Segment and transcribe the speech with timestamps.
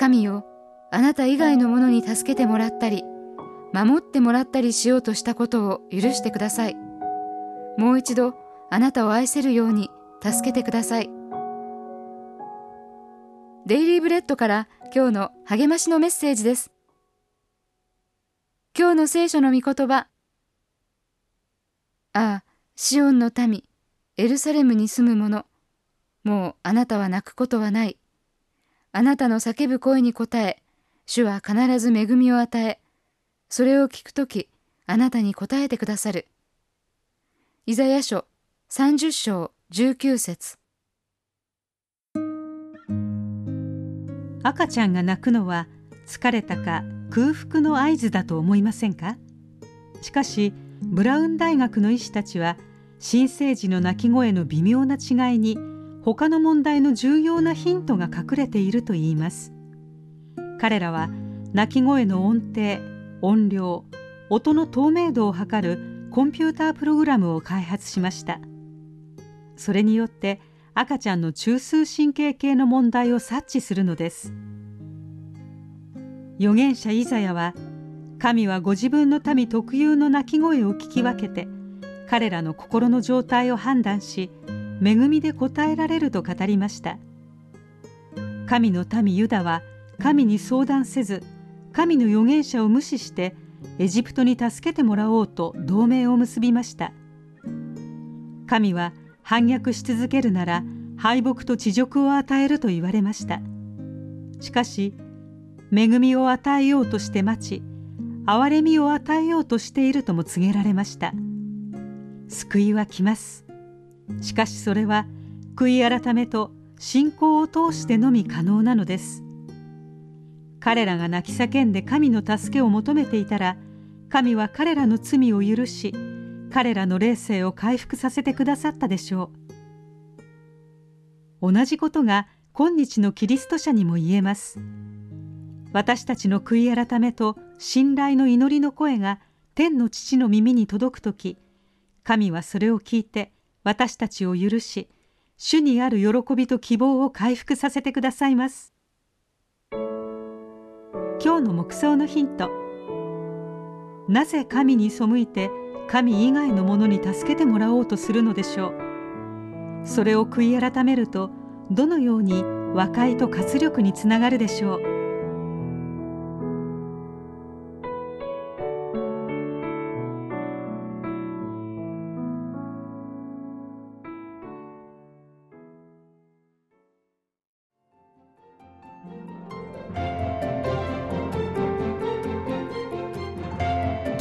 [0.00, 0.46] 神よ
[0.90, 3.04] あなた以外の者に助けてもらったり
[3.74, 6.76] 守ってもらったりしようとしたことを許してください。
[7.76, 8.34] もう一度
[8.70, 9.90] あなたを愛せるように
[10.22, 11.10] 助けてください。
[13.66, 16.72] デイリーブレッドから今日の励ましのメッセージです。
[18.76, 20.08] 今日の聖書の御言葉。
[22.14, 22.44] ああ
[22.74, 23.64] シオンの民
[24.16, 25.44] エルサレムに住む者。
[26.24, 27.99] もうあなたは泣くことはない。
[28.92, 30.62] あなたの叫ぶ声に応え
[31.06, 32.80] 主は必ず恵みを与え
[33.48, 34.48] それを聞くとき
[34.86, 36.26] あなたに答えてくださる。
[37.66, 38.26] イザヤ書
[38.70, 40.56] 30章19節。
[44.42, 45.68] 赤ちゃんが泣くのは
[46.06, 49.16] 疲れたか空腹の合図だと思いませんか？
[50.02, 52.56] しかしブラウン大学の医師たちは
[52.98, 55.56] 新生児の泣き声の微妙な違いに
[56.02, 59.52] 他の問題の重要なヒントが隠れているといいます。
[60.58, 61.08] 彼らは
[61.52, 62.78] 泣き声の音程
[63.22, 63.84] 音量
[64.30, 68.40] 音の透明度を測るコンピュータープログラムを開発しました。
[69.56, 70.40] それによって
[70.72, 74.32] 赤ちゃんの中枢神経系の問題を察知するのです。
[76.38, 77.54] 預言者イザヤは
[78.18, 81.48] 神はご自分の民特有の鳴き声を聞き分けて
[82.08, 84.30] 彼らの心の状態を判断し
[84.84, 86.98] 恵みで答えられると語りました。
[88.46, 89.62] 神の民ユダは
[90.00, 91.22] 神に相談せず
[91.72, 93.36] 神の預言者を無視して
[93.78, 96.92] エジプトに助けてもらおうと同盟を結びました。
[98.46, 98.92] 神は
[99.22, 100.64] 反逆し続けるなら
[100.96, 103.40] 敗北と恥辱を与えると言われました。
[104.40, 104.94] しかし
[105.72, 107.62] 恵みを与えようとして待ち
[108.26, 111.12] 憐れみを与えようとしているとも告げられました。
[112.28, 113.49] 救いは来ます。
[114.20, 115.06] しかしそれは
[115.56, 119.22] 悔い改めと信仰を通してのみ可能なのです。
[120.60, 123.56] 彼らが泣き叫んで神の助けを求めていたら
[124.10, 125.94] 神は彼らの罪を許し
[126.50, 129.30] 彼らの霊性を回復させてくださったでしょ
[131.40, 131.52] う。
[131.52, 134.60] 同じことが今日のキリスト者にも言えます。
[135.72, 139.20] 私たちの悔い改めと信頼の祈りの声が
[139.54, 141.38] 天の父の耳に届く時
[142.02, 143.32] 神はそれを聞いて
[143.62, 144.88] 私たちを許し
[145.36, 148.72] 主にある喜びと希望を回復させてくださいます。
[149.72, 152.50] 今日の目想のヒント。
[154.08, 155.50] なぜ神に背いて
[155.88, 159.86] 神以外のものに助けてもらおうとするのでしょう？
[159.86, 161.30] それを悔い改めると
[161.70, 162.42] どのように
[162.74, 164.99] 和解と活力につながるでしょう？